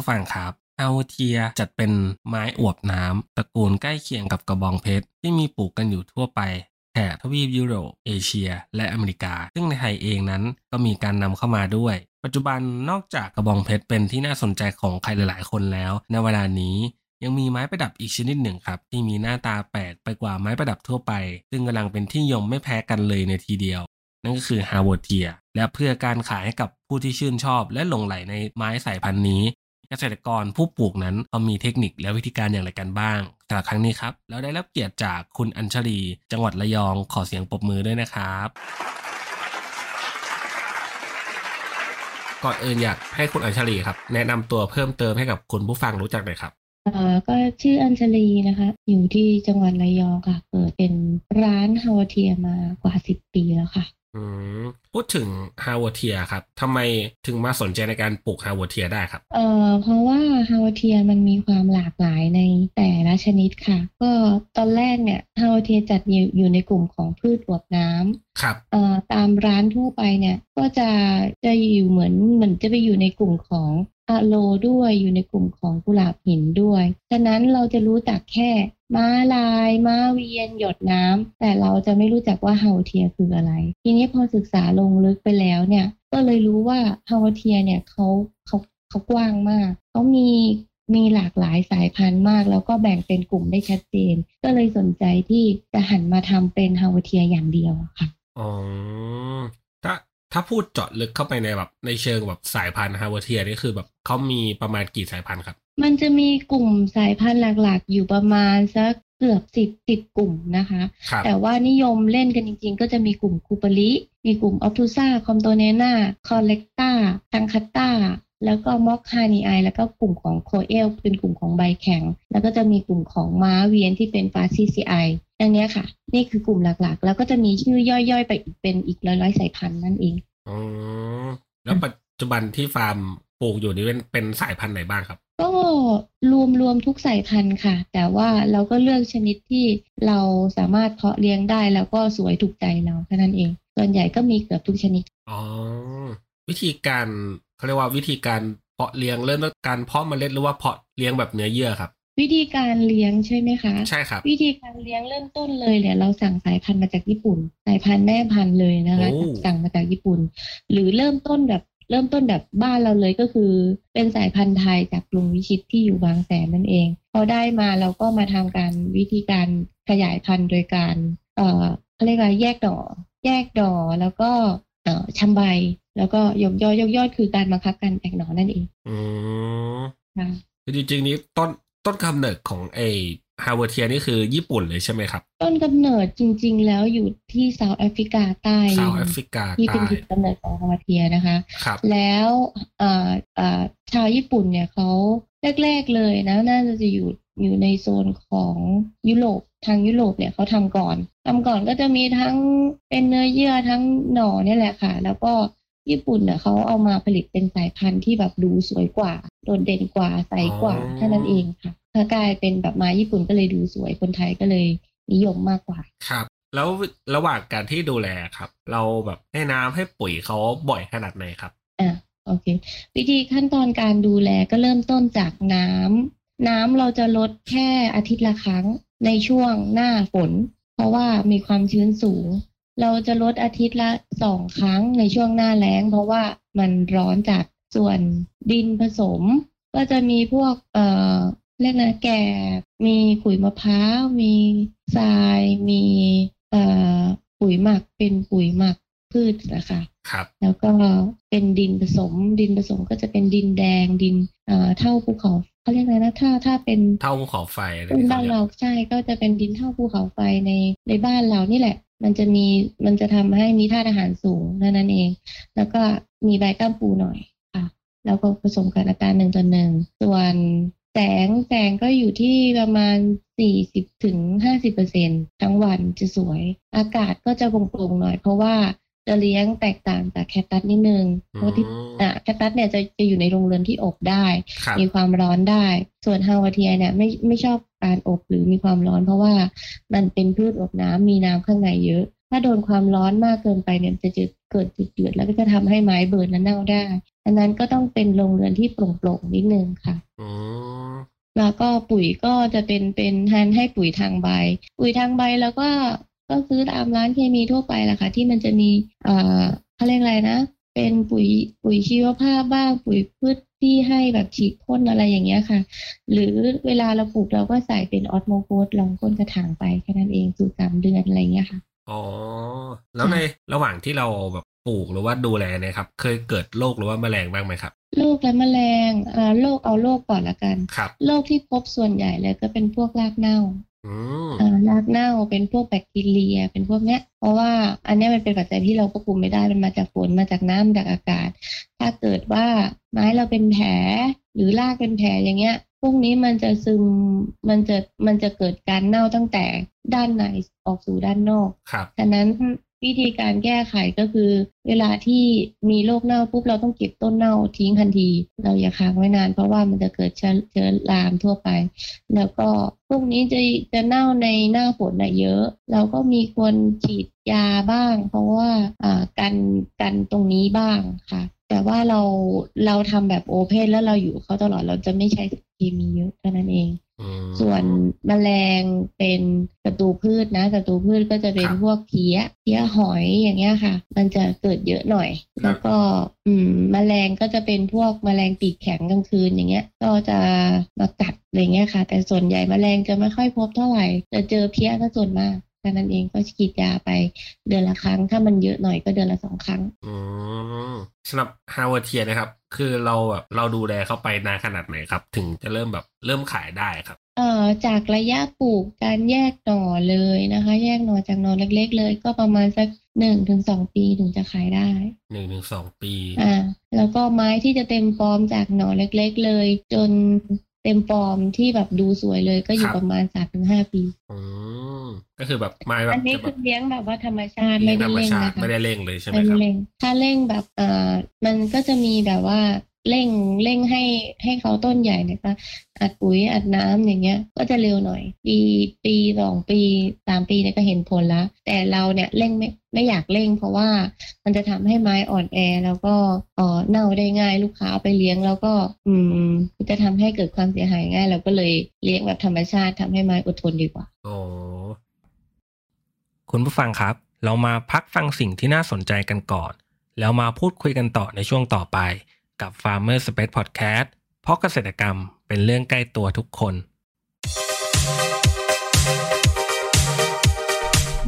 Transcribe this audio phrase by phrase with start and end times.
[0.00, 1.92] ผู้ฟังครับอัลเทียจัดเป็น
[2.28, 6.40] ไม้อวบน้ำตระกูลใกล้เคียงกับกระบองเพชร ที่มีปลูกกันอยู่ทั่วไป
[6.92, 16.76] แถบทวีปยุโรป เอเชีย และอเมริกา ซึ่งในไทยเองนั้นก็มีการนำเข้ามาด้วย ปัจจุบันนอกจากกระบองเพชรเป็นที่น่าสนใจของใครหลายๆ คนแล้ว ในเวลานี้
[17.22, 21.12] ยังมีไม้ประดับอีกชนิดหนึ่งครับ ที่มีหน้าตาแปลกไปกว่าไม้ประดับทั่วไป
[21.50, 23.82] ซึ่งกำลังเป็นที่ยมไม่แพ้กันเลยในทีเดียว
[24.24, 25.26] นั่นก็คือฮาวเทีย
[25.56, 29.42] และเพื่อการขายให้กับผู้ที่ชื่นชอบและหลงไหลในไม้สายพันธุ์นี้
[29.90, 35.98] เกษตรกรผู้ปลูกนั้นเขามีเทคนิคและวิธีการอย่างไรกันบ้างสำหรับครั้งนี้ครับเราได้รับเกียรติจากคุณอัญชลี
[36.32, 38.48] จังหวัดระยองขอเสียงปรบมือด้วยนะครับ
[42.44, 46.52] ก่อนอื่นอยากให้คุณอัญชลีครับ แนะนำตัวเพิ่มเติมให้กับคุณผู้ฟังรู้จักหน่อยครับ
[46.86, 50.92] เอ่อก็ชื่ออัญชลีนะคะ อยู่ที่จังหวัดระยองค่ะ เปิดเป็น
[51.42, 53.84] ร้านฮาวเทียมากว่าสิบปีแล้วค่ะ
[54.92, 55.28] พูดถึง
[55.64, 56.78] ฮาวเทียครับทำไม
[57.26, 62.40] ถึงมาสนใจในการปลูกฮาวเทียได้ครับเอ่อเพราะว่าฮาวเทียมันมีความหลากหลายใน
[62.76, 64.10] แต่ละชนิดค่ะ ก็
[64.56, 70.88] ตอนแรกเนี่ยฮาวเทียจัดอยู่อยู่ในกลุ่มของพืชอวบน้ำครับเอ่อตามร้านทั่วไปเนี่ยก็จะ
[71.44, 73.70] จะอยู่เหมือนเหมือนจะไปอยู่ในกลุ่มของ
[74.10, 74.34] อะโล
[74.68, 78.50] ด้วยอยู่ในกลุ่มของกุหลาบหินด้วย ฉะนั้นเราจะรู้จักแค่
[78.96, 83.52] ม้าลาย ม้าเวียน หยดน้ำแต่เราจะไม่รู้จักว่าฮาวเทียคืออะไร
[83.84, 86.80] ทีนี้พอศึกษาลงลึกไปแล้วเนี่ย ก็เลยรู้ว่า
[87.10, 88.06] ฮาวเทียเนี่ยเขา
[88.46, 88.56] เขา
[88.88, 90.30] เขากว้างมากเขามี
[90.94, 98.06] มีหลากหลายสายพันธุ์มาก แล้วก็แบ่งเป็นกลุ่มได้ชัดเจน ก็เลยสนใจที่จะหันมาทำเป็นฮาวเทียอย่างเดียวค่ะ
[98.38, 98.48] อ๋อ
[100.32, 113.90] ถ้าถ้าพูดเจาะลึกเข้าไปในแบบในเชิงแบบสายพันธุ์ฮาวเทียนี่คือแบบเขามีประมาณกี่สายพันธุ์ครับ มันจะมีกลุ่มสายพันธุ์หลักๆ อยู่ประมาณสักเกือบสิบสิบกลุ่มนะคะครับแต่ว่านิยมเล่นกันจริงๆ ก็จะมีกลุ่มคูปริ
[114.26, 115.92] มีกลุ่มออฟทูซาคอมโตเนนา
[116.28, 116.90] คอลเลกตา
[117.32, 117.90] ทังคัตตา
[118.44, 124.94] แล้วก็ม็อกฮานีไอแล้วก็กลุ่มของโคเอลเป็นกลุ่มของใบแข็ง แล้วก็จะมีกลุ่มของม้าเวียนที่เป็นฟาซีซีไอ
[125.40, 125.84] อันเนี้ยค่ะ
[126.14, 130.14] นี่คือกลุ่มหลักๆ แล้วก็จะมีชื่อย่อยๆ ไปอีกเป็นอีกร้อยๆสายพันธุ์นั่นเอง
[130.48, 130.58] อ๋อ
[131.64, 132.96] แล้วปัจจุบันที่ฟาร์ม
[133.40, 135.50] ปลูกอยู่นี่เป็นเป็นสายพันธุ์ไหนบ้างครับ ก็
[136.32, 139.64] รวมรวมทุกสายพันธุ์ค่ะ แต่ว่าเราก็เลือกชนิดที่
[140.06, 140.18] เรา
[140.58, 145.40] สามารถเพาะเลี้ยงได้แล้วก็สวยถูกใจเราแค่นั้นเอง ส่วนใหญ่ก็มีเกือบทุกชนิดอ๋อ
[146.48, 147.06] วิธีการ
[147.56, 148.40] เขาเรียกว่าวิธีการ
[148.74, 160.20] เพาะเลี้ยงเริ่มจากการเพาะเมล็ดหรือว่าเพาะเลี้ยงแบบเนื้อเยื่อครับ วิธีการเลี้ยงใช่ไหมคะ ใช่ครับ วิธีการเลี้ยงเริ่มต้นเลยเนี่ยเราสั่งสายพันธุ์มาจากญี่ปุ่น สายพันธุ์แม่พันธุ์เลยนะคะโอ้สั่งมาจากญี่ปุ่น
[160.72, 163.50] หรือเริ่มต้นแบบเริ่มต้นแบบบ้านเราเลยก็คือ
[163.94, 169.48] เป็นสายพันธุ์ไทยจากลุงวิชิตที่อยู่บางแสนนั่นเอง พอได้มาเราก็มาทำการวิธีการ
[169.88, 170.94] ขยายพันธุ์โดยการ
[171.36, 172.86] เอ่อเขาเรียกว่าแยกดอก
[173.24, 174.30] แยกดอกแล้วก็
[174.84, 175.42] เอ่อชำใบ
[175.96, 178.96] แล้วก็ยกยอดยกยอดคือการบังคับการแตกหน่อนั่นเอง อื
[179.78, 179.80] ม
[180.18, 180.28] ค่ะ
[180.64, 181.48] คือจริงๆนี้ต้น
[181.84, 182.80] ต้นกำเนิดของไอ
[183.44, 192.28] haworthia นี่คือญี่ปุ่นเลยใช่ไหมครับ ต้นกำเนิดจริง ๆ แล้วอยู่ที่ South แอฟริกาใต้ South Africa ที่ใต้เป็นถิ่นกำเนิดของ haworthia นะคะครับแล้ว
[192.78, 193.60] เอ่อเอ่อ
[193.92, 194.90] ชาวญี่ปุ่นเนี่ยเขา
[195.62, 197.08] แรกๆเลยนะน่าจะอยู่
[197.42, 198.54] อยู่ในโซนของ
[199.08, 202.34] ยุโรปทางยุโรปเนี่ยเขาทำก่อนทำก่อนก็จะมีทั้ง
[202.88, 205.32] เป็นเนื้อเยื่อทั้งหน่อเนี่ยแหละค่ะ แล้วก็
[205.90, 209.14] ญี่ปุ่นเนี่ยเขาเอามาผลิตเป็นสายพันธุ์ที่แบบดูสวยกว่า
[209.44, 214.66] โดดเด่นกว่าใสกว่าอ๋อแค่นั้นเองค่ะถ้ากลายเป็นแบบไม้ญี่ปุ่นก็เลยดูสวยคนไทยก็เลย
[215.12, 216.68] นิยมมากกว่า ครับ แล้ว
[217.14, 220.38] ระหว่างการที่ดูแลครับ เราแบบให้น้ำให้ปุ๋ยเขา
[220.70, 221.90] บ่อยขนาดไหนครับอะ
[222.26, 222.46] โอเค
[222.94, 228.66] วิธีขั้นตอนการดูแลก็เริ่มต้นจากน้ำน้ำเราจะลดแค่อาทิตย์ละครั้ง
[229.06, 230.30] ในช่วงหน้าฝน
[230.74, 232.26] เพราะว่ามีความชื้นสูง
[232.80, 233.90] เราจะลดอาทิตย์ละ
[234.22, 236.22] สองครั้งในช่วงหน้าแล้ง เพราะว่า
[236.58, 237.44] มันร้อนจัด
[237.74, 237.98] ส่วน
[238.52, 239.22] ดินผสม
[239.74, 240.86] ก็จะมีพวก เอ่
[241.16, 241.18] อ
[241.60, 242.08] เรียกนะแก
[242.56, 244.34] บมีขุยมะพร้าว มี
[244.96, 245.82] ทราย มี
[246.50, 246.62] เอ่
[247.00, 247.00] อ
[247.40, 248.76] ปุ๋ยหมักเป็นปุ๋ยหมัก
[249.12, 249.80] พืชนะคะ
[250.10, 250.72] ครับ แล้วก็
[251.30, 255.32] เป็นดินผสม ดินผสมก็จะเป็นดินแดงดินเอ่อเท่าภูเขา
[255.62, 260.52] เขาเรียกอะไรนะถ้าถ้าเป็นเท่าภูเขาไฟอะไรเป็นที่บ้านเรียเรากใช่ก็จะเป็นดินเท่าภูเขาไฟใน
[260.88, 262.46] ในบ้านเรานี่แหละ มันจะมี
[262.84, 265.10] มันจะทำให้มีธาตุอาหารสูงเท่านั้นเอง
[265.56, 265.82] แล้วก็
[266.26, 267.29] มีใบก้ามปูหน่อยค่ะ
[268.06, 269.70] แล้วก็ผสมกันอัตราหนึ่งต่อหนึ่ง
[270.02, 270.34] ส่วน
[270.94, 272.96] แสงแสงก็อยู่ที่ประมาณ
[273.40, 275.10] 40ถึง50เปอร์เซ็น
[275.42, 276.42] ทั้งวันจะสวย
[276.76, 278.54] อากาศก็จะโปร่งๆหน่อย เพราะว่า
[279.06, 281.04] จะเลี้ยงแตกต่างจากแคคตัสนิดนึง
[281.36, 284.26] เพราะที่อืมอะแคคตัสเนี่ยจะจะอยู่ในโรงเรือนที่อบได้
[284.64, 285.66] ครับมีความร้อนได้
[286.06, 289.34] ส่วนฮาวาเทียเนี่ยไม่ไม่ชอบการอบหรือมีความร้อน เพราะว่า
[289.94, 296.84] มันเป็นพืชอบน้ำมีน้ำข้างในเยอะ ถ้าโดนความร้อนมากเกินไปเนี่ยจะจะเกิดจุดเดือดแล้วก็จะทำให้ไม้เบิร์นและเน่าได้
[297.24, 299.96] ดังนั้นก็ต้องเป็นโรงเรือนที่โปร่งๆนิดนึงค่ะ
[301.38, 304.28] แล้วก็ปุ๋ยก็จะเป็นเป็นแทนให้ปุ๋ยทางใบ
[304.78, 305.68] ปุ๋ยทางใบแล้วก็
[306.28, 308.70] ก็ซื้อตามร้านเคมีทั่วไปแหละค่ะ ที่มันจะมี
[309.04, 309.42] เอ่อ
[309.74, 310.38] เขาเรียกอะไรนะ
[310.74, 311.26] เป็นปุ๋ย
[311.64, 315.60] ปุ๋ยชีวภาพบ้างปุ๋ยพืชที่ให้แบบฉีดพ่นอะไรอย่างเงี้ยค่ะ
[316.12, 316.34] หรือ
[316.66, 321.60] เวลาเราปลูกเราก็ใส่เป็นออสโมโกสลองก้นกระถางไปแค่นั้นเองสู่สามเดือนอะไรเงี้ยค่ะ
[321.90, 322.02] อ๋อ
[322.96, 323.16] แล้วใน
[323.52, 328.58] ระหว่างที่เราแบบปลูกหรือว่าดูแลเนี่ยครับ เคยเกิดโรคหรือว่าแมลงบ้างไหมครับโรคและแมล
[328.88, 333.38] งอ่าโรคเอาโรคก่อนละกันครับโรคที่พบส่วนใหญ่เลยก็เป็นพวกรากเน่า
[333.86, 333.94] อื
[334.28, 337.50] มอ่ารากเน่าเป็นพวกแบคทีเรีย เป็นพวกเนี้ย เพราะว่า
[337.88, 341.28] อันเนี้ยมันเป็นปัจจัยที่เราควบคุมไม่ได้มันมาจากฝนมาจากน้ำจากอากาศ
[341.78, 342.46] ถ้าเกิดว่า
[342.92, 343.68] ไม้เราเป็นแผล
[344.34, 346.82] หรือรากเป็นแผลอย่างเงี้ย พวกนี้มันจะซึม
[347.48, 349.44] มันจะมันจะเกิดการเน่าตั้งแต่
[349.94, 350.24] ด้านใน
[350.66, 352.26] ออกสู่ด้านนอกครับฉะนั้น
[352.84, 354.30] วิธีการแก้ไขก็คือ
[354.66, 355.24] เวลาที่
[355.70, 358.08] มีโรคเน่าปุ๊บเราต้องเก็บต้นเน่าทิ้งทันที
[358.42, 361.48] เราอย่าค้างไว้นานเพราะว่ามันจะเกิดเชื้อรามทั่วไป
[362.14, 362.48] แล้วก็
[362.88, 363.40] พวกนี้จะ
[363.72, 365.42] จะเน่าในหน้าฝนน่ะเยอะ
[365.72, 366.54] เราก็มีควร
[366.84, 368.50] ฉีดยาบ้าง เพราะว่า
[368.82, 369.34] อ่ากัน
[369.80, 370.80] กันตรงนี้บ้าง
[371.10, 372.00] ค่ะ แต่ว่าเรา
[372.66, 375.22] เราทำแบบโอเพนแล้วเราอยู่เขาตลอดเราจะไม่ใช้
[375.56, 376.68] เคมีเยอะเท่านั้นเอง
[377.40, 377.62] ส่วน
[378.06, 378.30] แมล
[378.60, 378.62] ง
[378.98, 379.20] เป็น
[379.64, 385.08] ศัตรูพืชนะศัตรูพืชก็จะเป็นครับพวกเพี้ยเพี้ยหอยอย่างเงี้ยค่ะ มันจะเกิดเยอะหน่อย
[385.42, 385.76] แล้วก็
[386.26, 390.18] อืมแมลงก็จะเป็นพวกแมลงปีกแข็งกลางคืนอย่างเงี้ย ก็จะ
[390.78, 396.90] มากัดอะไรเงี้ยค่ะ แต่ส่วนใหญ่แมลงจะไม่ค่อยพบเท่าไหร่จะเจอเพี้ยก็ส่วนมาก แค่นั้นเองก็ฉีดยาไป
[397.48, 399.94] เดือนละครั้ง ถ้ามันเยอะหน่อยก็เดือนละสองครั้งอื
[400.72, 400.74] ม
[401.08, 412.68] สำหรับฮาวเทียนะครับ คือเราแบบเราดูแลเข้าไปนานขนาดไหนครับ ถึงจะเริ่มแบบเริ่มขายได้ครับเอ่อจากระยะปลูกการแยกหน่อเลยนะคะ แยกหน่อจากหน่อเล็ก ๆ เลย ก็ประมาณสัก
[412.98, 414.68] หนึ่งถึงสองปีถึงจะขายได้
[415.12, 416.34] หนึ่งถึงสองปีอ่า
[416.76, 419.90] แล้วก็ไม้ที่จะเต็มฟอร์มจากหน่อเล็ก ๆ เลย จน
[420.62, 424.18] เต็มฟอร์มที่แบบดูสวยเลยก็อยู่ครับประมาณสามถึงห้าปีอื
[424.84, 424.86] ม
[425.18, 430.90] ก็คือแบบไม้แบบอันนี้จะแบคืบอเลี้ยงแบบว่าธรรมชาติเลี้ไม่ยงธได้รรมเร่งชาตินะคะไม่ได้เร่งเลยใช่ไหมไม่คได้รับเร่งถ้าเร่งแบบอ่า
[431.24, 432.40] มันก็จะมีแบบว่า
[432.90, 433.08] เร่ง
[433.42, 433.82] เร่งให้
[434.24, 435.30] ให้เขาต้นใหญ่นี่ยก็
[435.80, 438.36] อัดปุ๋ยอัดน้ำอย่างเงี้ย ก็จะเร็วหน่อย ปี
[438.84, 439.60] ปีสองปี
[440.08, 443.68] สามปีเนี่ยก็เห็นผลแล้ว แต่เราเนี่ยเร่งไม่ไม่อยากเร่ง เพราะว่า
[444.24, 445.94] มันจะทำให้ไม้อ่อนแอแล้วก็
[446.38, 448.52] อ่อเน่าได้ง่ายลูกค้าเอาไปเลี้ยงแล้วก็
[448.88, 448.94] อื
[449.28, 449.32] ม
[449.70, 451.52] จะทำให้เกิดความเสียหายง่าย เราก็เลย
[451.84, 454.18] เลี้ยงแบบธรรมชาติทำให้ไม้อดทนดีกว่าอ๋อ
[456.30, 456.94] คุณผู้ฟังครับ
[457.24, 459.52] เรามาพักฟังสิ่งที่น่าสนใจกันก่อน
[459.98, 461.78] แล้วมาพูดคุยกันต่อในช่วงต่อไป
[462.40, 463.86] กับ Farmer Space Podcast
[464.22, 464.96] เพราะเกษตรกรรม
[465.28, 466.54] เป็นเรื่องใกล้ตัวทุกคน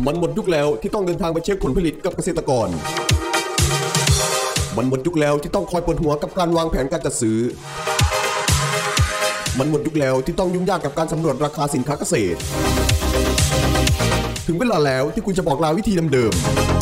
[0.07, 2.69] มันหมดยุคแล้วที่ต้องเดินทางไปเช็คผลผลิตกับเกษตรกร
[4.77, 7.39] มันหมดยุคแล้วที่ต้องคอยปวดหัวกับการวางแผนการจัดซื้อ
[9.59, 12.39] มันหมดยุคแล้วที่ต้องยุ่งยากกับการสำรวจราคาสินค้าเกษตร
[14.47, 16.82] ถึงเวลาแล้วที่คุณจะบอกลาวิธีเดิมๆ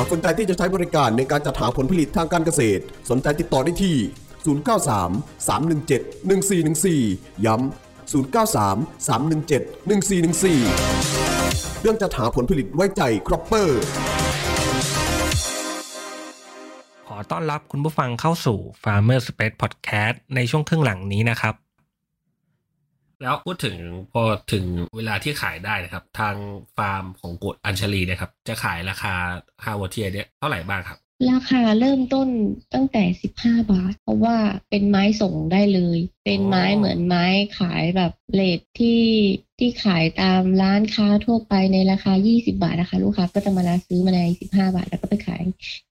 [0.00, 3.96] ากสนใจที่จะใช้บริการในการจัดหาผลผลิตทางการเกษตร สนใจติดต่อได้ที่
[4.44, 13.80] 093 317 1414 ย้ำ 093 317 1414 เรื่องจัดหาผลผลิตไว้ใจครอปเปอร์
[17.08, 21.67] ขอต้อนรับคุณผู้ฟังเข้าสู่ Farmer Space Podcast ในช่วงครึ่งหลังนี้นะครับ
[23.22, 23.76] แล้วพูดถึง
[24.12, 24.22] พอ
[24.52, 24.64] ถึง
[24.96, 26.34] เวลาที่ขายได้นะครับ ทาง
[26.76, 29.14] ฟาร์มของคุณอัญชลีนะครับ จะขายราคา
[29.64, 30.98] haworthia เนี่ยเท่าไหร่บ้างครับ
[31.30, 32.28] ราคาเริ่มต้น
[32.74, 33.04] ตั้งแต่
[33.38, 34.36] 15 บาท เพราะว่า
[34.70, 37.26] เป็นไม้ส่งได้เลย เป็นไม้อ๋อเหมือนไม้
[37.58, 39.02] ขายแบบ rate ที่
[39.58, 44.20] ที่ขายตามร้านค้าทั่วไปในราคา 20 บาทนะคะ ลูกค้าก็จะมาลาซื้อมาใน
[44.50, 45.42] 15 บาท แล้วก็ไปขาย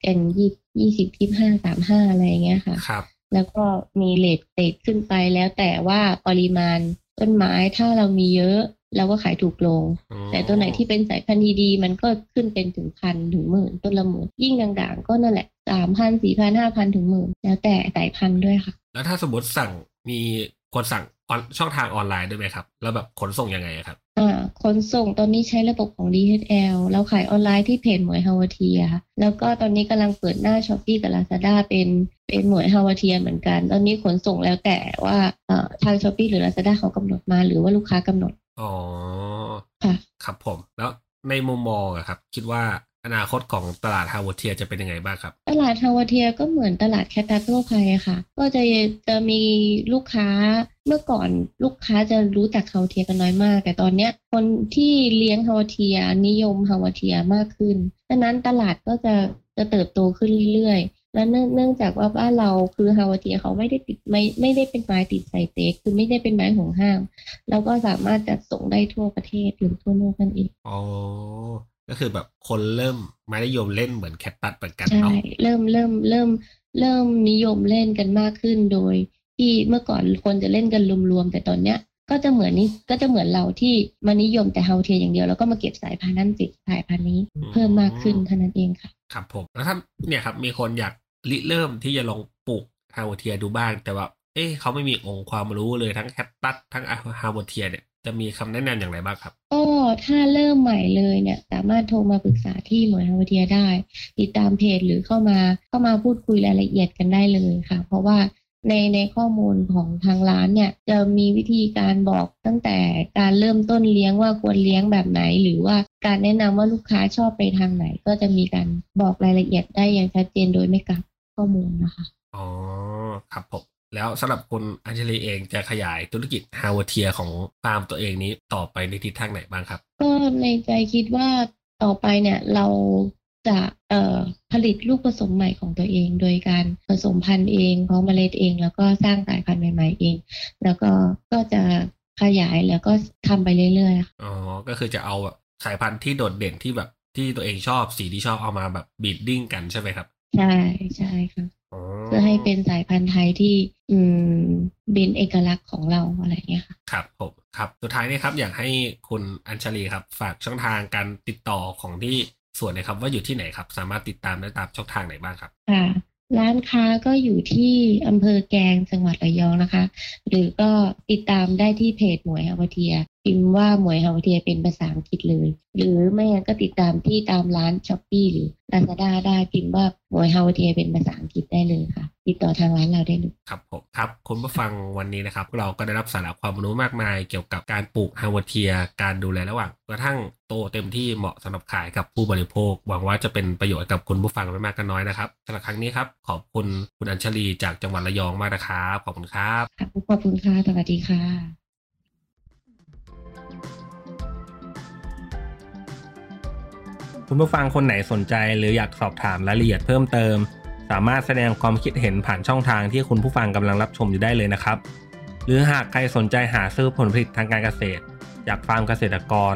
[0.05, 0.49] กันยี่
[0.95, 1.07] 20
[1.37, 3.03] 25 35อะไรอย่างเงี้ยค่ะครับ
[3.33, 3.65] แล้วก็
[4.01, 6.79] มี rate rate ขึ้นไปแล้วแต่ว่าปริมาณ
[7.19, 8.59] ต้นไม้ถ้าเรามีเยอะ
[8.95, 9.83] เราก็ขายถูกลง
[10.31, 19.71] แต่ตัวไหนที่เป็นสายพันธุ์ดีๆมันก็ขึ้นเป็นถึงพันถึงหมื่นต้นละหมื่นยิ่งด่างๆก็นั่นแหละสามพันสี่พันห้าพันถึงหมื่นแล้วแต่สายพันธุ์ด้วยค่ะ แล้วถ้าสมมติสั่ง
[20.09, 20.19] มี
[20.75, 24.06] คนสั่งออนช่องทางออนไลน์ด้วยไหมครับ แล้วแบบขนส่งยังไงอะครับอ่า
[24.63, 31.87] ขนส่งตอนนี้ใช้ระบบของ DHL เราขายออนไลน์ที่เพจหมวยฮาวาเทียค่ะแล้วก็ตอนนี้กำลังเปิดหน้า Shopee กับ Lazada เป็น
[32.27, 38.71] เป็นหมวยฮาวาเทียเหมือนกัน ตอนนี้ขนส่งแล้วแต่ว่าเอ่อทาง Shopee หรือ Lazada เขากำหนดมาหรือว่าลูกค้ากำหนด อ๋อ
[39.83, 40.89] ค่ะ ครับผม แล้ว
[41.29, 42.63] ในมุมมองอะครับ คิดว่า
[43.05, 48.61] อนาคตของตลาดฮาวเทียจะเป็นยังไงบ้างครับ ตลาดฮาวาเทียก็เหมือนตลาดแคคตัสทั่วไปอะค่ะ ก็จะ
[49.07, 49.41] จะมี
[49.93, 50.27] ลูกค้า
[50.87, 51.29] เมื่อก่อน
[51.63, 54.43] ลูกค้าจะรู้จักฮาวาเทียกันน้อยมาก แต่ตอนเนี้ยคน
[54.75, 57.77] ที่เลี้ยงฮาวาเทียนิยมฮาวาเทียมากขึ้น
[58.09, 59.15] ดังนั้นตลาดก็จะ
[59.57, 66.99] จะเติบโตขึ้นเรื่อยๆ และเนื่องเนื่องจากว่าบ้านเราคือฮาวาเทียเขาไม่ได้ติดไม่ไม่ได้เป็นไม้ติดไซเตคคือไม่ได้เป็นไม้ห่วงห้าม
[67.49, 70.79] แล้วก็สามารถจัดส่งได้ทั่วประเทศหรือทั่วโลกนั่นเองอ๋อ
[71.89, 72.97] ก็คือแบบคนเริ่ม
[73.31, 76.29] มานิยมเล่นเหมือนแคทตัสเหมือนกันใช่เนาะเริ่มเริ่มเริ่ม
[76.79, 78.95] เริ่มนิยมเล่นกันมากขึ้นโดย
[79.37, 81.77] ที่เมื่อก่อนคนจะเล่นกันรวมๆแต่ตอนเนี้ย
[82.09, 83.73] ก็จะเหมือนนี่ก็จะเหมือนเราที่
[84.07, 87.19] มานิยมแต่ฮาวเทียอย่างเดียวแล้วก็มาเก็บสายพันธุ์นั้นติดสายพันธุ์นี้
[87.51, 89.75] เพิ่มมากขึ้นเท่านั้นเองค่ะ ครับผมแล้วถ้า
[90.07, 90.93] เนี่ยครับมีคนอยาก
[91.29, 92.63] ริเริ่มที่จะลองปลูก
[92.95, 96.83] ฮาวเทียดูบ้าง แต่ว่า เอ๊ะเขาไม่มีองค์ความรู้เลยทั้งแคคตัสทั้ง
[97.21, 99.63] ฮาวเทียเนี่ยจะมีคำแนะนำอย่างไรบ้างครับก็
[100.05, 103.67] ถ้าเริ่มใหม่เลยเนี่ยสามารถโทรมาปรึกษาที่หมวยฮาวเทียได้
[104.19, 108.17] ติดตามเพจหรือเข้ามาเข้ามาพูดคุยรายละเอียดกันได้เลยค่ะ เพราะว่า
[108.67, 112.77] ในในข้อมูลของทางร้านเนี่ยจะมีวิธีการบอกตั้งแต่
[113.19, 118.67] การเริ่มต้นเลี้ยงว่าควรเลี้ยงแบบไหน หรือว่าการแนะนำว่าลูกค้าชอบไปทางไหน ก็จะมีการ
[119.01, 121.01] บอกรายละเอียดได้อย่างชัดเจนโดยไม่กลับ
[121.35, 122.45] ข้อมูลนะคะอ๋อ
[123.33, 123.63] ครับผม
[123.95, 127.29] แล้วสำหรับคุณอัญชลีเองจะขยายธุรกิจฮาวเทียของ
[127.63, 130.11] ฟาร์มตัวเองนี้ต่อไปในทิศทางไหนบ้างครับ ก็
[130.41, 131.27] ในใจคิดว่า
[131.83, 132.65] ต่อไปเนี่ยเรา
[133.47, 133.57] จะ
[133.89, 134.17] เอ่อ
[134.51, 140.15] ผลิตลูกผสมใหม่ของตัวเอง โดยการผสมพันธุ์เองเพาะเมล็ดเอง แล้วก็สร้างสายพันธุ์ใหม่ๆเอง
[140.63, 140.91] แล้วก็
[141.31, 141.61] ก็จะ
[142.21, 142.91] ขยายแล้วก็
[143.27, 144.33] ทำไปเรื่อยๆค่ะอ๋อ
[144.67, 145.35] ก็คือจะเอาแบบ
[145.65, 150.53] สายพันธุ์ที่โดดเด่นที่แบบที่ตัวเองชอบสีที่ชอบเอามาแบบบีดดิ้งกันใช่ไหมครับ ใช่
[150.97, 153.55] ใช่ค่ะอ๋อเพื่อให้เป็นสายพันธุ์ไทยที่
[153.91, 153.99] อื
[154.39, 154.41] ม
[154.93, 158.69] เป็นเอกลักษณ์ของเราอะไรอย่างเงี้ยค่ะครับผมครับ สุดท้ายนี้ครับ อยากให้
[159.09, 162.17] คุณอัญชลีครับ ฝากช่องทางการติดต่อของที่
[162.59, 165.85] ส่วนนะครับ ว่าอยู่ที่ไหนครับ สามารถติดตามได้ตามช่องทางไหนบ้างครับค่ะ
[166.37, 167.73] ร้านค้าก็อยู่ที่
[168.07, 169.83] อำเภอแกลงจังหวัดระยองนะคะ
[170.29, 170.69] หรือก็
[171.11, 172.93] ติดตามได้ที่เพจหมวยฮาวาเทีย
[173.25, 188.71] พิมพ์ว่าหมวยฮาวาเทียเป็นภาษาอังกฤษเลย หรือไม่งั้นก็ติดตามที่ตามร้าน Shopee หรือ Lazada ได้พิมพ์ว่าหมวยฮาวาเทียเป็นภาษาอังกฤษได้เลยค่ะ ติดต่อทางร้านเราได้เลยครับผมครับคุณผู้ฟังวันนี้นะครับ เราก็ได้รับสาระความรู้มากมายเกี่ยวกับการปลูกฮาวเทีย
[189.01, 196.65] การดูแลระหว่างกระทั่ง โตเต็มที่เหมาะสำหรับขายกับผู้บริโภค หวังว่าจะเป็นประโยชน์กับคุณผู้ฟังไม่มากก็น้อยนะครับสำหรับครั้งนี้ครับ ขอบคุณ
[196.97, 201.21] คุณอัญชลีจากจังหวัดระยองมากนะครับขอบคุณครับค่ะขอบคุณค่ะสวัสดีค่ะ
[207.27, 210.35] คุณผู้ฟังคนไหนสนใจหรืออยากสอบถามรายละเอียดเพิ่มเติม
[210.91, 214.77] สามารถแสดงความคิดเห็นผ่านช่องทางที่คุณผู้ฟังกำลังรับชมอยู่ได้เลยนะครับ
[215.45, 218.01] หรือหากใครสนใจหาซื้อผลผลิตทางการเกษตร
[218.47, 219.55] จากฟาร์มเกษตรกร